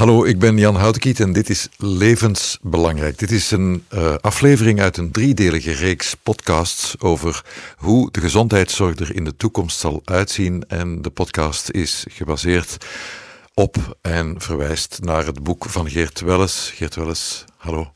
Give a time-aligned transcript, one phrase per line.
[0.00, 3.18] Hallo, ik ben Jan Houtekiet en dit is Levensbelangrijk.
[3.18, 7.44] Dit is een uh, aflevering uit een driedelige reeks podcasts over
[7.76, 10.64] hoe de gezondheidszorg er in de toekomst zal uitzien.
[10.68, 12.86] En de podcast is gebaseerd
[13.54, 16.72] op en verwijst naar het boek van Geert Welles.
[16.74, 17.90] Geert Welles, hallo.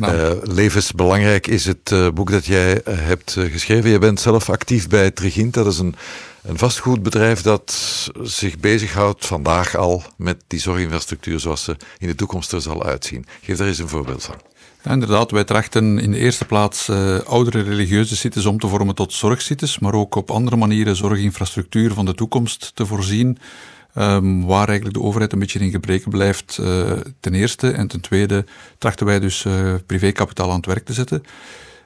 [0.00, 3.90] Uh, levensbelangrijk is het uh, boek dat jij uh, hebt geschreven.
[3.90, 5.54] Je bent zelf actief bij Trigint.
[5.54, 5.94] Dat is een,
[6.42, 7.74] een vastgoedbedrijf dat
[8.22, 13.26] zich bezighoudt vandaag al met die zorginfrastructuur zoals ze in de toekomst er zal uitzien.
[13.42, 14.36] Geef daar eens een voorbeeld van.
[14.84, 16.90] Ja, inderdaad, wij trachten in de eerste plaats
[17.26, 22.04] oudere religieuze sites om te vormen tot zorgsites, maar ook op andere manieren zorginfrastructuur van
[22.04, 23.38] de toekomst te voorzien.
[23.98, 27.70] Um, waar eigenlijk de overheid een beetje in gebreken blijft, uh, ten eerste.
[27.70, 28.44] En ten tweede
[28.78, 31.22] trachten wij dus uh, privékapitaal aan het werk te zetten.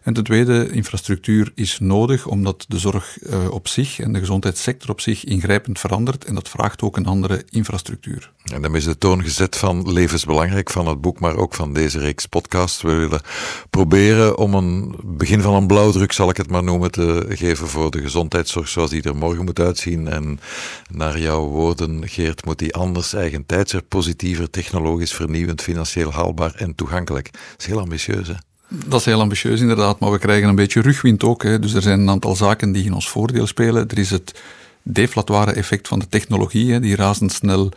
[0.07, 4.91] En ten tweede, infrastructuur is nodig omdat de zorg uh, op zich en de gezondheidssector
[4.91, 8.33] op zich ingrijpend verandert en dat vraagt ook een andere infrastructuur.
[8.45, 11.99] En dan is de toon gezet van levensbelangrijk van het boek, maar ook van deze
[11.99, 12.83] reeks podcasts.
[12.83, 13.21] We willen
[13.71, 17.91] proberen om een begin van een blauwdruk, zal ik het maar noemen, te geven voor
[17.91, 20.09] de gezondheidszorg zoals die er morgen moet uitzien.
[20.09, 20.41] En
[20.91, 26.75] naar jouw woorden, Geert, moet die anders, eigen tijdser, positiever, technologisch vernieuwend, financieel haalbaar en
[26.75, 27.33] toegankelijk.
[27.33, 28.35] Dat is heel ambitieus, hè?
[28.69, 31.43] Dat is heel ambitieus inderdaad, maar we krijgen een beetje rugwind ook.
[31.43, 31.59] Hè.
[31.59, 33.89] Dus er zijn een aantal zaken die in ons voordeel spelen.
[33.89, 34.41] Er is het
[34.83, 37.71] deflatoire effect van de technologie, hè, die razendsnel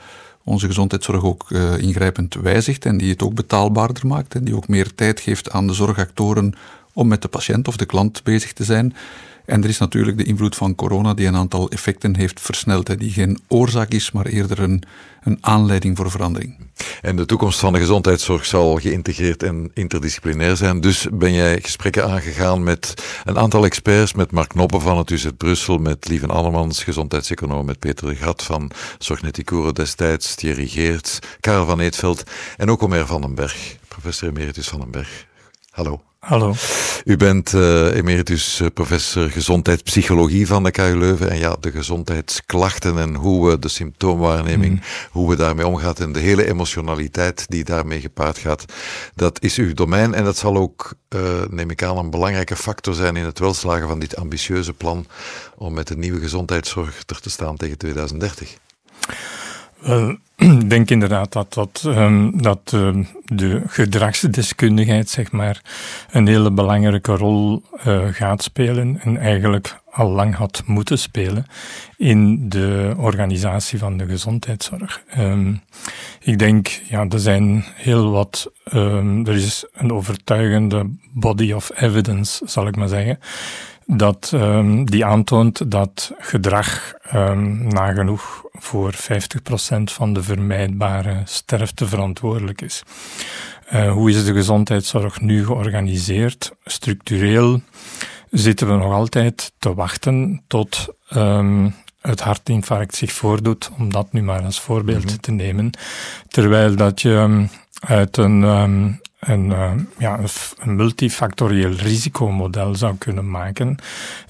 [0.43, 4.67] onze gezondheidszorg ook uh, ingrijpend wijzigt en die het ook betaalbaarder maakt en die ook
[4.67, 6.53] meer tijd geeft aan de zorgactoren
[6.93, 8.95] om met de patiënt of de klant bezig te zijn.
[9.49, 12.95] En er is natuurlijk de invloed van corona die een aantal effecten heeft versneld, hè,
[12.95, 14.83] die geen oorzaak is, maar eerder een,
[15.23, 16.55] een aanleiding voor verandering.
[17.01, 20.81] En de toekomst van de gezondheidszorg zal geïntegreerd en interdisciplinair zijn.
[20.81, 25.27] Dus ben jij gesprekken aangegaan met een aantal experts, met Mark Noppen van het UZ
[25.37, 31.65] Brussel, met Lieven Allemans, gezondheidseconoom, met Peter de Gat van Zorgneticuro destijds, Thierry Geerts, Karel
[31.65, 32.23] van Eetveld
[32.57, 35.27] en ook Omer van den Berg, professor emeritus van den Berg.
[35.79, 36.01] Hallo.
[36.19, 36.53] Hallo.
[37.05, 41.29] U bent uh, emeritus eh, professor gezondheidspsychologie van de KU Leuven.
[41.29, 44.81] En ja, de gezondheidsklachten en hoe we de symptoomwaarneming, mm.
[45.11, 48.65] hoe we daarmee omgaan en de hele emotionaliteit die daarmee gepaard gaat,
[49.15, 50.13] dat is uw domein.
[50.13, 53.87] En dat zal ook, uh, neem ik aan, een belangrijke factor zijn in het welslagen
[53.87, 55.05] van dit ambitieuze plan
[55.55, 58.57] om met een nieuwe gezondheidszorg er te staan tegen 2030.
[60.39, 65.61] Ik denk inderdaad dat, dat, um, dat uh, de gedragsdeskundigheid zeg maar,
[66.11, 71.45] een hele belangrijke rol uh, gaat spelen en eigenlijk al lang had moeten spelen
[71.97, 75.01] in de organisatie van de gezondheidszorg.
[75.17, 75.61] Um,
[76.19, 78.51] ik denk, ja, er zijn heel wat,
[79.23, 83.19] er is een overtuigende body of evidence, zal ik maar zeggen,
[83.97, 88.97] dat, um, die aantoont dat gedrag um, nagenoeg voor 50%
[89.83, 92.83] van de vermijdbare sterfte verantwoordelijk is.
[93.73, 96.51] Uh, hoe is de gezondheidszorg nu georganiseerd?
[96.65, 97.61] Structureel
[98.29, 104.23] zitten we nog altijd te wachten tot um, het hartinfarct zich voordoet, om dat nu
[104.23, 105.19] maar als voorbeeld mm -hmm.
[105.19, 105.71] te nemen.
[106.27, 107.45] Terwijl dat je
[107.79, 110.19] uit een um, een, uh, ja,
[110.59, 113.77] een multifactorieel risicomodel zou kunnen maken,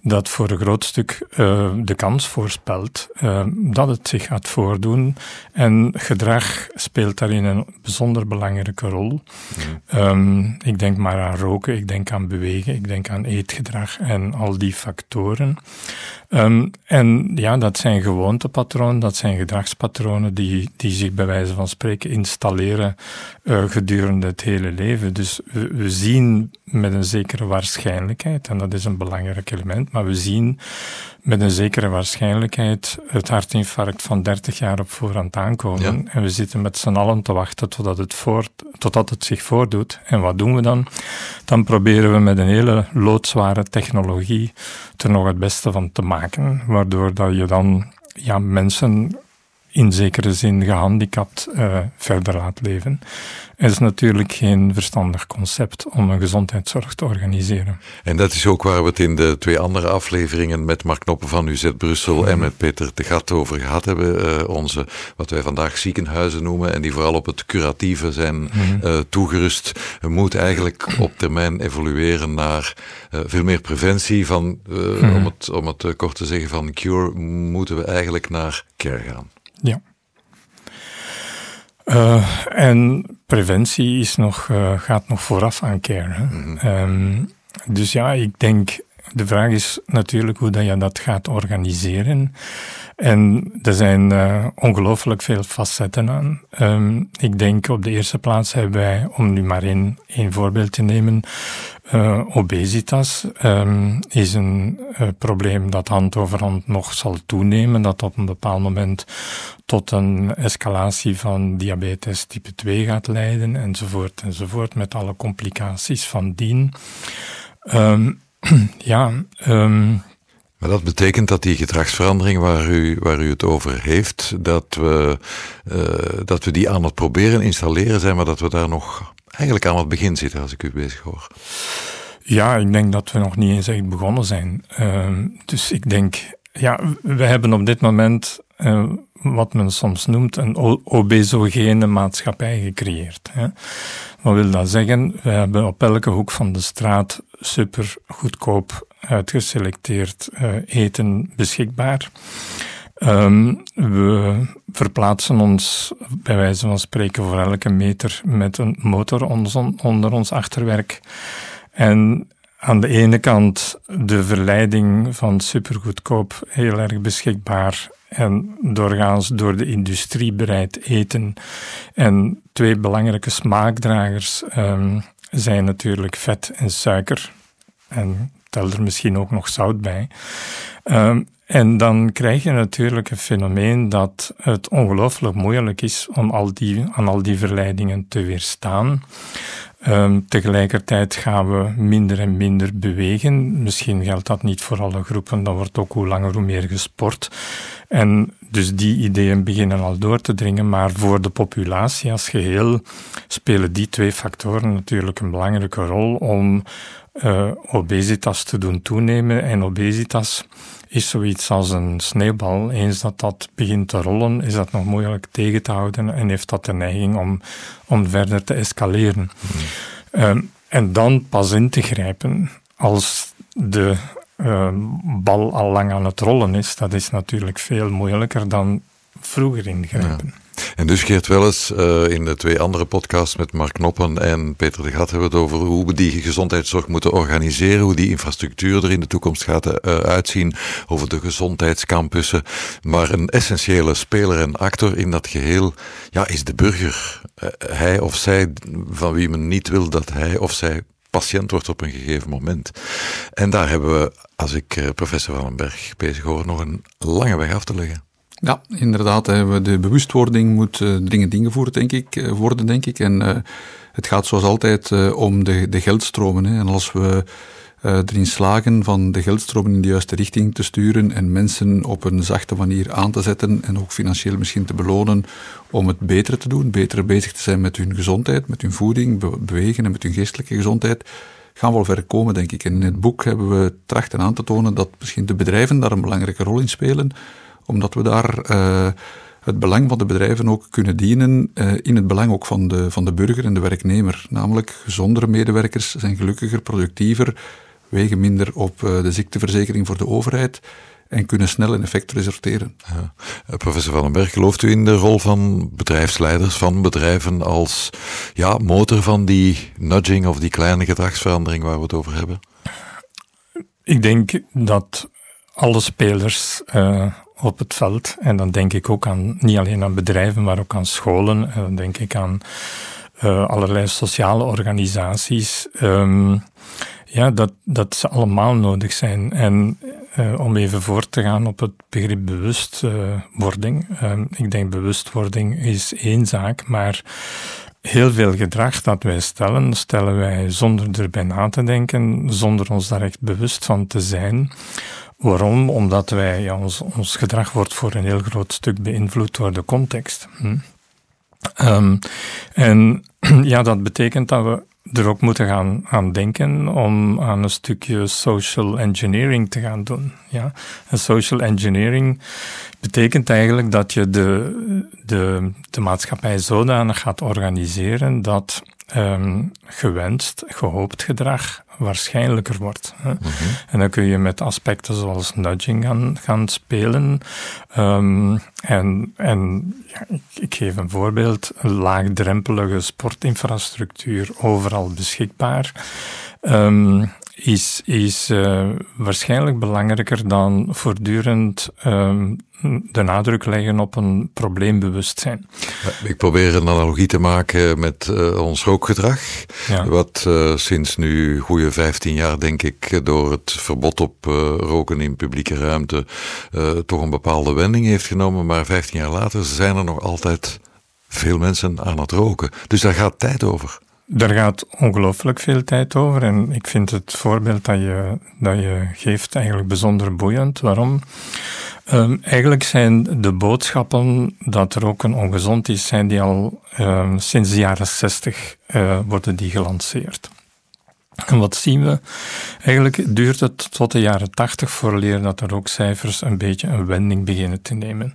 [0.01, 5.15] dat voor een groot stuk uh, de kans voorspelt uh, dat het zich gaat voordoen.
[5.51, 9.21] En gedrag speelt daarin een bijzonder belangrijke rol.
[9.91, 9.99] Mm.
[9.99, 14.33] Um, ik denk maar aan roken, ik denk aan bewegen, ik denk aan eetgedrag en
[14.33, 15.57] al die factoren.
[16.29, 21.67] Um, en ja, dat zijn gewoontepatronen, dat zijn gedragspatronen die, die zich bij wijze van
[21.67, 22.95] spreken installeren
[23.43, 25.13] gedurende het hele leven.
[25.13, 30.15] Dus we, zien met een zekere waarschijnlijkheid, en dat is een belangrijk element, maar we
[30.15, 30.59] zien
[31.29, 36.07] met een zekere waarschijnlijkheid het hartinfarct van 30 jaar op voorhand aankomen.
[36.11, 39.99] En we zitten met z'n allen te wachten totdat het, voort, totdat het zich voordoet.
[40.05, 40.87] En wat doen we dan?
[41.45, 44.53] Dan proberen we met een hele loodzware technologie
[44.97, 49.17] er nog het beste van te maken, waardoor dat je dan ja, mensen
[49.71, 52.99] in zekere zin gehandicapt uh, verder laat leven.
[53.55, 57.79] Het is natuurlijk geen verstandig concept om een gezondheidszorg te organiseren.
[58.03, 61.27] En dat is ook waar we het in de twee andere afleveringen met Mark Knoppen
[61.27, 62.39] van UZ Brussel en mhm.
[62.39, 64.25] met Peter de Gat over gehad hebben.
[64.25, 68.49] Uh, onze, wat wij vandaag ziekenhuizen noemen en die vooral op het curatieve zijn
[68.83, 69.79] uh, toegerust.
[70.01, 72.73] We moeten eigenlijk op termijn evolueren naar
[73.11, 74.25] veel meer preventie.
[74.25, 75.15] Van, mm.
[75.15, 79.29] om, het, om het kort te zeggen van cure moeten we eigenlijk naar care gaan.
[79.61, 79.81] Ja.
[81.85, 86.27] Uh, en preventie is nog, uh, gaat nog vooraf aan care.
[86.31, 86.69] Mm -hmm.
[86.69, 87.29] um,
[87.65, 88.79] dus ja, ik denk
[89.13, 92.33] de vraag is natuurlijk hoe dat je dat gaat organiseren.
[92.95, 96.41] En er zijn uh, ongelooflijk veel facetten aan.
[96.59, 100.71] Um, ik denk op de eerste plaats hebben wij, om nu maar één, één voorbeeld
[100.71, 101.21] te nemen,
[101.93, 108.03] uh, obesitas um, is een uh, probleem dat hand over hand nog zal toenemen, dat
[108.03, 109.05] op een bepaald moment
[109.65, 116.33] tot een escalatie van diabetes type 2 gaat leiden, enzovoort, enzovoort, met alle complicaties van
[116.33, 116.73] dien.
[117.73, 118.21] Um,
[118.77, 119.11] ja,
[119.47, 120.01] um,
[120.59, 125.17] maar dat betekent dat die gedragsverandering waar u, waar u het over heeft, dat we,
[125.71, 129.65] uh, dat we die aan het proberen installeren zijn, maar dat we daar nog eigenlijk
[129.65, 131.27] aan het begin zitten, als ik u bezig hoor.
[132.23, 134.65] Ja, ik denk dat we nog niet eens echt begonnen zijn.
[134.79, 135.09] Uh,
[135.45, 136.15] dus ik denk,
[136.51, 138.83] ja, we hebben op dit moment uh,
[139.21, 143.29] wat men soms noemt een obesogene maatschappij gecreëerd.
[143.31, 143.47] Hè.
[144.21, 145.19] Wat wil dat zeggen?
[145.23, 152.09] We hebben op elke hoek van de straat super goedkoop uitgeselecteerd uh, eten beschikbaar.
[153.03, 154.41] Um, we
[154.71, 159.23] verplaatsen ons bij wijze van spreken voor elke meter met een motor
[159.81, 160.99] onder ons achterwerk.
[161.71, 162.29] En
[162.59, 169.65] aan de ene kant de verleiding van supergoedkoop, heel erg beschikbaar en doorgaans door de
[169.65, 171.33] industrie bereid eten.
[171.93, 177.31] En twee belangrijke smaakdragers um, zijn natuurlijk vet en suiker.
[177.87, 180.07] En tel er misschien ook nog zout bij.
[180.83, 186.53] Um, en dan krijg je natuurlijk een fenomeen dat het ongelooflijk moeilijk is om al
[186.53, 189.03] die, aan al die verleidingen te weerstaan.
[189.87, 193.63] Um, tegelijkertijd gaan we minder en minder bewegen.
[193.63, 197.31] Misschien geldt dat niet voor alle groepen, dan wordt ook hoe langer hoe meer gesport.
[197.87, 202.81] En dus die ideeën beginnen al door te dringen, maar voor de populatie als geheel
[203.27, 206.63] spelen die twee factoren natuurlijk een belangrijke rol om
[207.23, 209.43] uh, obesitas te doen toenemen.
[209.43, 210.45] En obesitas
[210.87, 212.71] is zoiets als een sneeuwbal.
[212.71, 216.49] Eens dat dat begint te rollen, is dat nog moeilijk tegen te houden en heeft
[216.49, 217.41] dat de neiging om,
[217.85, 219.31] om verder te escaleren.
[220.11, 220.23] Hmm.
[220.23, 223.95] Um, en dan pas in te grijpen als de
[224.37, 224.69] uh,
[225.03, 228.81] bal al lang aan het rollen is, dat is natuurlijk veel moeilijker dan
[229.19, 230.33] vroeger ingrijpen.
[230.75, 234.83] En dus Geert Welles, uh, in de twee andere podcasts met Mark Knoppen en Peter
[234.83, 238.83] de Gat hebben we het over hoe we die gezondheidszorg moeten organiseren, hoe die infrastructuur
[238.83, 240.53] er in de toekomst gaat uh, uitzien,
[240.87, 242.43] over de gezondheidscampussen.
[242.81, 245.73] Maar een essentiële speler en actor in dat geheel
[246.09, 247.21] ja, is de burger.
[247.43, 248.53] Uh, hij of zij
[248.89, 252.71] van wie men niet wil dat hij of zij patiënt wordt op een gegeven moment.
[253.33, 257.37] En daar hebben we, als ik professor Van den Berg bezig hoor, nog een lange
[257.37, 258.08] weg af te leggen.
[258.41, 259.25] Ja, inderdaad.
[259.25, 262.99] De bewustwording moet uh, dringend ingevoerd denk ik, uh, worden, denk ik.
[262.99, 263.35] En uh,
[263.91, 266.45] het gaat zoals altijd om de, de geldstromen.
[266.45, 267.23] En als we
[267.81, 272.23] erin slagen van de geldstromen in de juiste richting te sturen en mensen op een
[272.23, 275.25] zachte manier aan te zetten en ook financieel misschien te belonen
[275.69, 279.19] om het beter te doen, beter bezig te zijn met hun gezondheid, met hun voeding,
[279.19, 281.09] be bewegen en met hun geestelijke gezondheid,
[281.53, 282.63] gaan we wel ver komen, denk ik.
[282.63, 285.91] En in het boek hebben we trachten aan te tonen dat misschien de bedrijven daar
[285.91, 287.11] een belangrijke rol in spelen
[287.69, 288.87] omdat we daar uh,
[289.43, 292.91] het belang van de bedrijven ook kunnen dienen uh, in het belang ook van de,
[292.91, 294.25] van de burger en de werknemer.
[294.29, 297.35] Namelijk, gezondere medewerkers zijn gelukkiger, productiever,
[297.89, 300.59] wegen minder op uh, de ziekteverzekering voor de overheid
[301.07, 302.75] en kunnen snel een effect resulteren.
[302.87, 303.13] Ja.
[303.57, 307.89] Professor Van den Berg, gelooft u in de rol van bedrijfsleiders van bedrijven als
[308.33, 312.39] ja, motor van die nudging of die kleine gedragsverandering waar we het over hebben?
[313.83, 315.09] Ik denk dat
[315.59, 317.05] alle spelers uh,
[317.39, 318.15] op het veld.
[318.19, 321.51] En dan denk ik ook aan, niet alleen aan bedrijven, maar ook aan scholen.
[321.53, 322.37] En dan denk ik aan
[323.23, 325.67] uh, allerlei sociale organisaties.
[325.81, 326.43] Um,
[327.05, 329.33] ja, dat, dat ze allemaal nodig zijn.
[329.33, 329.79] En
[330.37, 333.87] om even voort te gaan op het begrip bewustwording.
[334.03, 337.01] Uh, ik denk bewustwording is één zaak, maar
[337.81, 342.87] heel veel gedrag dat wij stellen, stellen wij zonder erbij na te denken, zonder ons
[342.87, 344.51] daar echt bewust van te zijn.
[345.19, 345.69] Waarom?
[345.69, 349.65] Omdat wij, ja, ons, ons gedrag wordt voor een heel groot stuk beïnvloed door de
[349.65, 350.27] context.
[350.37, 350.55] Hm?
[351.61, 351.99] Um,
[352.53, 353.03] en
[353.43, 354.63] ja, dat betekent dat we
[354.99, 360.11] er ook moeten gaan aan denken om aan een stukje social engineering te gaan doen.
[360.29, 360.51] Ja?
[360.87, 362.19] En social engineering
[362.79, 364.53] betekent eigenlijk dat je de,
[365.05, 368.61] de, de maatschappij zodanig gaat organiseren dat
[368.95, 372.93] um, gewenst, gehoopt gedrag waarschijnlijker wordt.
[372.97, 373.09] Hè.
[373.09, 373.55] Mm -hmm.
[373.69, 377.19] En dan kun je met aspecten zoals nudging gaan, gaan spelen.
[377.77, 385.71] Um, en en ja, ik, ik, geef een voorbeeld: een laagdrempelige sportinfrastructuur overal beschikbaar.
[386.41, 387.11] Um,
[387.43, 392.37] is, is uh, waarschijnlijk belangrijker dan voortdurend um,
[392.91, 395.49] de nadruk leggen op een probleembewustzijn.
[396.03, 399.19] Ik probeer een analogie te maken met uh, ons rookgedrag.
[399.67, 399.85] Ja.
[399.85, 404.25] Wat uh, sinds nu goede 15 jaar, denk ik, door het verbod op
[404.59, 406.05] roken in publieke ruimte
[406.85, 408.45] toch een bepaalde wending heeft genomen.
[408.45, 410.59] Maar 15 jaar later zijn er nog altijd
[411.07, 412.49] veel mensen aan het roken.
[412.67, 413.79] Dus daar gaat tijd over.
[414.11, 418.87] Daar gaat ongelooflijk veel tijd over en ik vind het voorbeeld dat je, dat je
[418.93, 420.59] geeft eigenlijk bijzonder boeiend.
[420.59, 420.99] Waarom?
[421.93, 427.19] Um, eigenlijk zijn de boodschappen dat er ook een ongezond is, zijn die al um,
[427.19, 430.29] sinds de jaren 60 uh, eh, worden die gelanceerd.
[431.25, 431.99] En wat zien we?
[432.63, 436.67] Eigenlijk duurt het tot de jaren 80 voor leren dat er ook cijfers een beetje
[436.67, 438.13] een wending beginnen te nemen.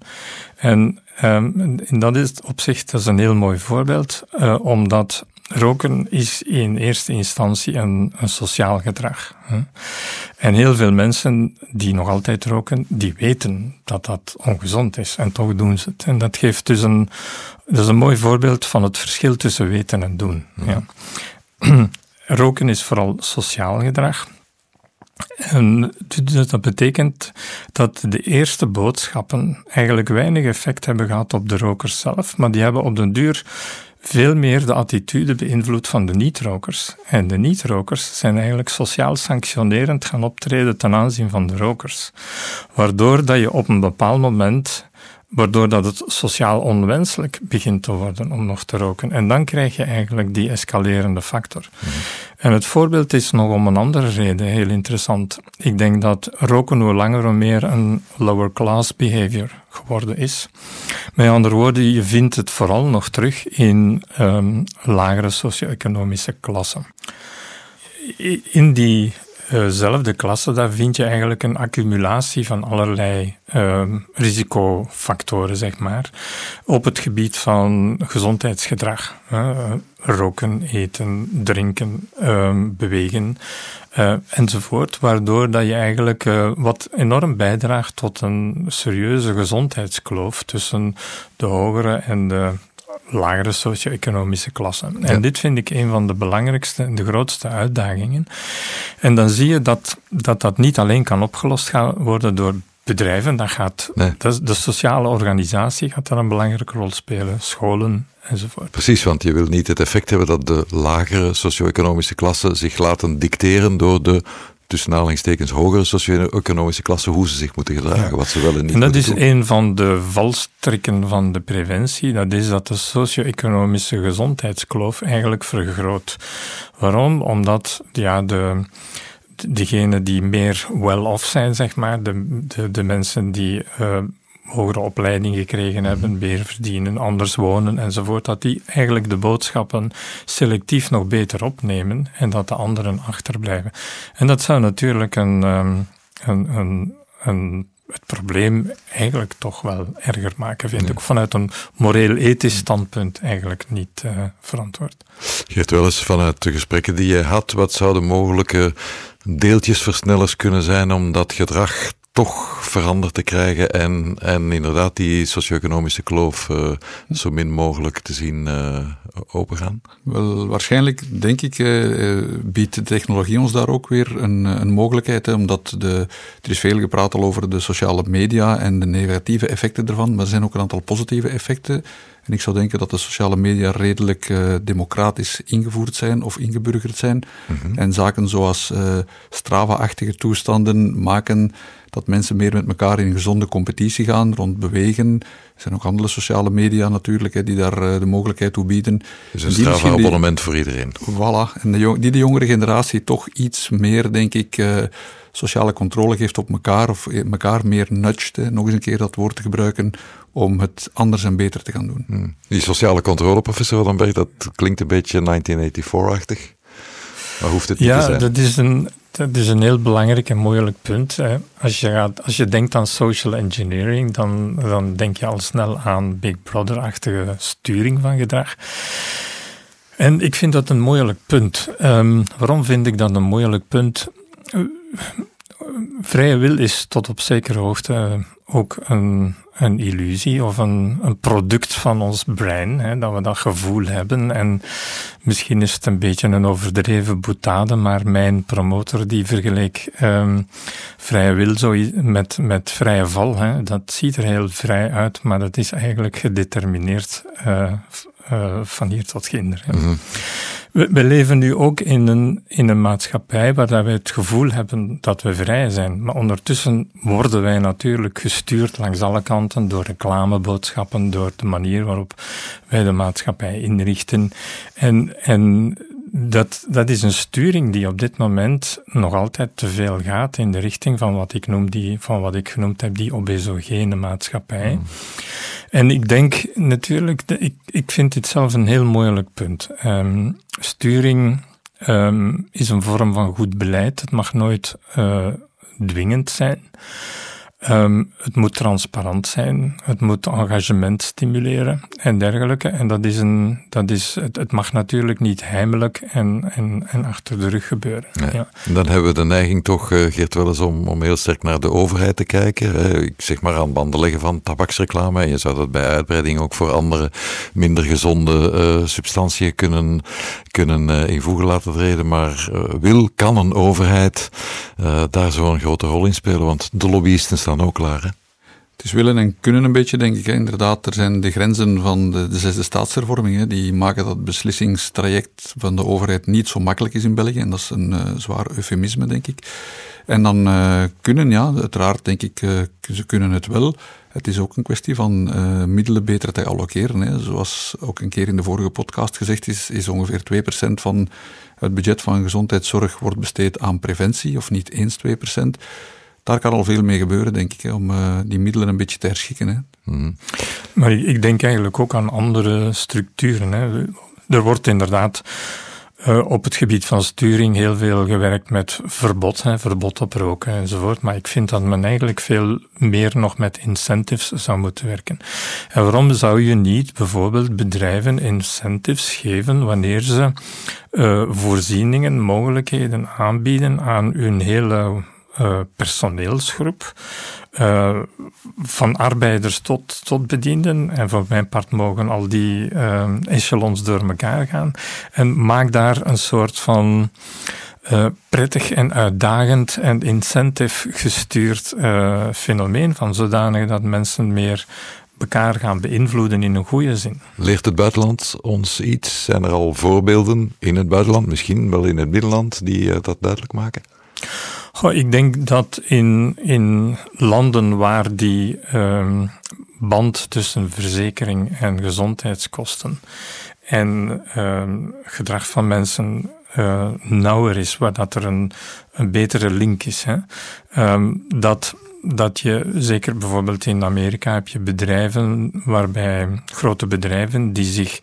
[0.56, 5.26] En, um, en dat is op zich dat is een heel mooi voorbeeld, uh, omdat
[5.48, 9.34] roken is in eerste instantie een, een sociaal gedrag.
[9.42, 9.60] Hè.
[10.36, 15.32] En heel veel mensen die nog altijd roken, die weten dat dat ongezond is en
[15.32, 16.04] toch doen ze het.
[16.06, 17.08] En dat geeft dus een,
[17.66, 20.46] dat is een mooi voorbeeld van het verschil tussen weten en doen.
[20.66, 20.82] Ja.
[22.26, 24.28] roken is vooral sociaal gedrag.
[25.36, 25.94] En
[26.48, 27.32] dat betekent
[27.72, 32.62] dat de eerste boodschappen eigenlijk weinig effect hebben gehad op de rokers zelf, maar die
[32.62, 33.44] hebben op den duur
[34.04, 36.94] veel meer de attitude beïnvloed van de niet-rokers.
[37.06, 42.10] En de niet-rokers zijn eigenlijk sociaal sanctionerend gaan optreden ten aanzien van de rokers.
[42.74, 44.86] Waardoor dat je op een bepaald moment
[45.34, 49.12] waardoor dat het sociaal onwenselijk begint te worden om nog te roken.
[49.12, 51.68] En dan krijg je eigenlijk die escalerende factor.
[51.78, 51.90] Mhm.
[52.36, 55.38] En het voorbeeld is nog om een andere reden heel interessant.
[55.56, 60.48] Ik denk dat roken hoe langer hoe meer een lower class behavior geworden is.
[61.14, 66.86] Met andere woorden, je vindt het vooral nog terug in um, lagere socio-economische klassen.
[68.50, 69.12] In die
[69.50, 73.82] dezelfde klasse, daar vind je eigenlijk een accumulatie van allerlei uh,
[74.14, 76.10] risicofactoren, zeg maar,
[76.64, 79.14] op het gebied van gezondheidsgedrag.
[79.98, 83.36] roken, eten, drinken, uh, bewegen
[83.98, 90.96] uh, enzovoort, waardoor dat je eigenlijk uh, wat enorm bijdraagt tot een serieuze gezondheidskloof tussen
[91.36, 92.52] de hogere en de
[93.08, 95.04] lagere socio-economische klassen.
[95.04, 98.26] En dit vind ik een van de belangrijkste en de grootste uitdagingen.
[98.98, 103.36] En dan zie je dat dat, dat niet alleen kan opgelost gaan worden door bedrijven,
[103.36, 108.70] dat gaat, dat, de sociale organisatie gaat daar een belangrijke rol spelen, scholen enzovoort.
[108.70, 113.18] Precies, want je wil niet het effect hebben dat de lagere socio-economische klassen zich laten
[113.18, 114.22] dicteren door de
[114.74, 118.74] tussen aanhalingstekens hogere socio-economische klassen, hoe ze zich moeten gedragen, wat ze wel en niet
[118.74, 119.22] En dat is doen.
[119.22, 126.16] een van de valstrikken van de preventie, dat is dat de socio-economische gezondheidskloof eigenlijk vergroot.
[126.78, 127.22] Waarom?
[127.22, 128.64] Omdat ja, de
[129.48, 133.98] degenen die meer well-off zijn, zeg maar, de, de, de mensen die uh,
[134.44, 136.18] hogere opleiding gekregen hebben, mhm.
[136.18, 139.90] meer verdienen, anders wonen enzovoort, dat die eigenlijk de boodschappen
[140.24, 143.70] selectief nog beter opnemen en dat de anderen achterblijven.
[144.14, 145.76] En dat zou natuurlijk een, ehm,
[146.24, 151.00] een, een, een het probleem eigenlijk toch wel erger maken, vind ik.
[151.00, 155.04] Vanuit een moreel-ethisch standpunt eigenlijk niet uh, verantwoord.
[155.48, 158.74] Geert wel eens vanuit de gesprekken die je had, wat zouden mogelijke
[159.24, 166.02] deeltjesversnellers kunnen zijn om dat gedrag toch veranderd te krijgen en, en inderdaad die socio-economische
[166.02, 166.70] kloof uh,
[167.10, 168.86] zo min mogelijk te zien uh,
[169.32, 169.80] opengaan?
[170.02, 175.26] Wel, waarschijnlijk denk ik uh, biedt de technologie ons daar ook weer een, een mogelijkheid,
[175.26, 176.06] hè, omdat de,
[176.42, 180.24] er is veel gepraat al over de sociale media en de negatieve effecten ervan, maar
[180.24, 181.84] er zijn ook een aantal positieve effecten.
[182.24, 186.96] En ik zou denken dat de sociale media redelijk uh, democratisch ingevoerd zijn of ingeburgerd
[186.96, 187.22] zijn.
[187.46, 187.78] Mm -hmm.
[187.78, 188.98] En zaken zoals uh,
[189.30, 191.52] Strava-achtige toestanden maken
[191.90, 195.20] dat mensen meer met elkaar in gezonde competitie gaan rond bewegen.
[195.54, 199.00] Er zijn ook andere sociale media natuurlijk, hè, die daar uh, de mogelijkheid toe bieden.
[199.32, 200.92] Dus een Strava-abonnement voor iedereen.
[201.10, 201.62] Voilà.
[201.62, 204.82] En de die de jongere generatie toch iets meer, denk ik, uh,
[205.36, 209.14] sociale controle geeft op elkaar, of elkaar meer nudgt, hè, nog eens een keer dat
[209.14, 209.90] woord te gebruiken,
[210.32, 212.04] om het anders en beter te gaan doen.
[212.06, 212.34] Hmm.
[212.48, 216.52] Die sociale controle, professor Van Berg, dat klinkt een beetje 1984-achtig.
[217.40, 218.18] Maar hoeft het niet ja, te zijn?
[218.18, 221.18] dat is een dat is een heel belangrijk en moeilijk punt.
[221.60, 225.78] Als, je gaat, als je denkt aan social engineering, dan, dan denk je al snel
[225.78, 228.54] aan Big Brother-achtige sturing van gedrag.
[229.96, 231.68] En ik vind dat een moeilijk punt.
[231.82, 234.08] Um, waarom vind ik dat een moeilijk punt?
[236.00, 241.74] Vrije wil is tot op zekere hoogte ook een, een illusie of een, een product
[241.74, 244.30] van ons brein, hè, dat we dat gevoel hebben.
[244.30, 244.62] En
[245.22, 250.48] misschien is het een beetje een overdreven boetade, maar mijn promotor die vergeleek um,
[250.96, 253.36] vrije wil zo met, met vrije val.
[253.36, 253.62] Hè.
[253.62, 257.72] Dat ziet er heel vrij uit, maar dat is eigenlijk gedetermineerd uh,
[258.32, 259.64] uh, van hier tot ginder.
[259.70, 259.98] Mm
[260.74, 264.98] we, we, leven nu ook in een, in een maatschappij waar we het gevoel hebben
[265.00, 266.02] dat we vrij zijn.
[266.02, 272.14] Maar ondertussen worden wij natuurlijk gestuurd langs alle kanten door reclameboodschappen, door de manier waarop
[272.68, 274.30] wij de maatschappij inrichten.
[274.74, 275.74] En, en
[276.16, 280.52] dat, dat is een sturing die op dit moment nog altijd te veel gaat in
[280.52, 284.74] de richting van wat ik noem die, van wat ik genoemd heb, die obesogene maatschappij.
[284.74, 284.82] Mm.
[285.70, 289.68] En ik denk natuurlijk, ik, ik vind dit zelf een heel moeilijk punt.
[289.84, 291.40] Um, sturing
[291.86, 294.00] um, is een vorm van goed beleid.
[294.00, 295.26] Het mag nooit uh,
[295.86, 296.62] dwingend zijn.
[297.70, 302.68] Um, het moet transparant zijn, het moet engagement stimuleren en dergelijke.
[302.68, 307.04] En dat is een, dat is, het, het mag natuurlijk niet heimelijk en, en, en
[307.04, 308.04] achter de rug gebeuren.
[308.32, 308.48] Ja.
[308.68, 311.70] Dan hebben we de neiging toch, uh, Geert Welles, om, om heel sterk naar de
[311.70, 313.02] overheid te kijken.
[313.02, 315.22] Ik zeg maar aan banden leggen van tabaksreclame.
[315.22, 317.10] En je zou dat bij uitbreiding ook voor andere
[317.52, 320.00] minder gezonde uh, substantiën kunnen,
[320.50, 322.08] kunnen invoegen laten treden.
[322.08, 322.48] Maar
[322.80, 324.28] wil, kan een overheid
[325.10, 326.44] daar zo'n grote rol in spelen?
[326.44, 328.02] Want de lobbyisten staan ook klaar.
[328.02, 328.08] Hè?
[328.76, 330.26] Het is willen en kunnen een beetje, denk ik.
[330.26, 333.36] Inderdaad, er zijn de grenzen van de, de zesde staatshervorming.
[333.36, 333.46] Hè.
[333.46, 337.38] Die maken dat beslissingstraject van de overheid niet zo makkelijk is in België.
[337.38, 339.46] En dat is een uh, zwaar eufemisme, denk ik.
[340.06, 342.60] En dan uh, kunnen, ja, uiteraard denk ik, uh,
[342.92, 343.76] ze kunnen het wel.
[344.08, 345.22] Het is ook een kwestie van
[345.74, 347.00] middelen beter te allokeren.
[347.00, 347.18] Hè.
[347.18, 350.22] Zoals ook een keer in de vorige podcast gezegd is, is ongeveer
[350.68, 351.08] 2% van
[351.54, 355.10] het budget van gezondheidszorg wordt besteed aan preventie, of niet eens 2%
[356.24, 358.98] daar kan al veel mee gebeuren, denk ik, hè, om uh, die middelen een beetje
[358.98, 359.48] te herschikken.
[359.48, 359.56] Hè.
[359.84, 360.16] Mm.
[360.72, 363.52] Maar ik denk eigenlijk ook aan andere structuren.
[363.52, 363.84] Hè.
[364.28, 365.22] Er wordt inderdaad
[366.08, 370.52] uh, op het gebied van sturing heel veel gewerkt met verbod, hè, verbod op roken
[370.52, 371.00] enzovoort.
[371.00, 375.18] Maar ik vind dat men eigenlijk veel meer nog met incentives zou moeten werken.
[375.68, 380.32] En waarom zou je niet bijvoorbeeld bedrijven incentives geven wanneer ze
[380.92, 385.02] uh, voorzieningen, mogelijkheden aanbieden aan hun hele
[385.40, 386.92] uh, personeelsgroep,
[387.60, 387.98] uh,
[388.62, 390.90] van arbeiders tot, tot bedienden.
[390.90, 394.70] En voor mijn part mogen al die uh, echelons door elkaar gaan.
[395.12, 397.10] En maak daar een soort van
[398.28, 401.74] prettig en uitdagend en incentive gestuurd
[402.32, 404.66] fenomeen van, zodanig dat mensen meer
[405.18, 407.20] elkaar gaan beïnvloeden in een goede zin.
[407.34, 409.24] Leert het buitenland ons iets?
[409.24, 413.52] Zijn er al voorbeelden in het buitenland, misschien wel in het binnenland, die dat duidelijk
[413.52, 413.82] maken?
[414.74, 419.30] Goh, ik denk dat in, in landen waar die um,
[419.78, 423.00] band tussen verzekering en gezondheidskosten
[423.64, 428.52] en um, gedrag van mensen uh, nauwer is, waar dat er een,
[428.92, 430.04] een betere link is.
[430.04, 430.16] Hè?
[430.92, 437.64] Um, dat dat je, zeker bijvoorbeeld in Amerika, heb je bedrijven waarbij grote bedrijven die
[437.64, 438.00] zich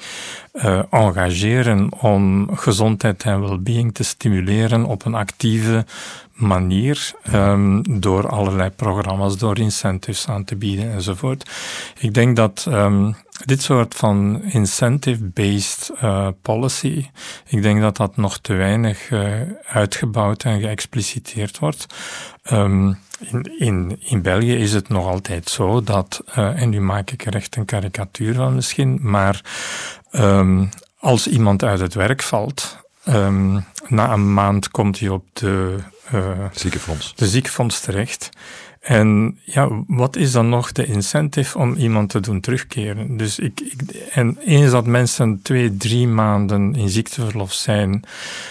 [0.54, 5.86] uh, engageren om gezondheid en well-being te stimuleren op een actieve
[6.34, 11.50] manier, um, door allerlei programma's, door incentives aan te bieden enzovoort.
[12.00, 17.06] Ik denk dat um, dit soort van incentive-based uh, policy,
[17.48, 21.86] ik denk dat dat nog te weinig uh, uitgebouwd en geëxpliciteerd wordt.
[22.52, 27.12] Um, in, in, in België is het nog altijd zo dat, uh, en nu maak
[27.12, 29.42] ik er echt een karikatuur van misschien, maar
[30.12, 32.78] um, als iemand uit het werk valt,
[33.08, 35.78] um, na een maand komt hij op de,
[36.52, 37.16] ziekenfonds.
[37.16, 38.30] de ziekenfonds terecht.
[38.82, 43.18] En ja, wat is dan nog de incentive om iemand te doen terugkeren?
[43.18, 48.04] Dus ik, ik, en eens dat mensen twee, drie maanden in ziekteverlof zijn,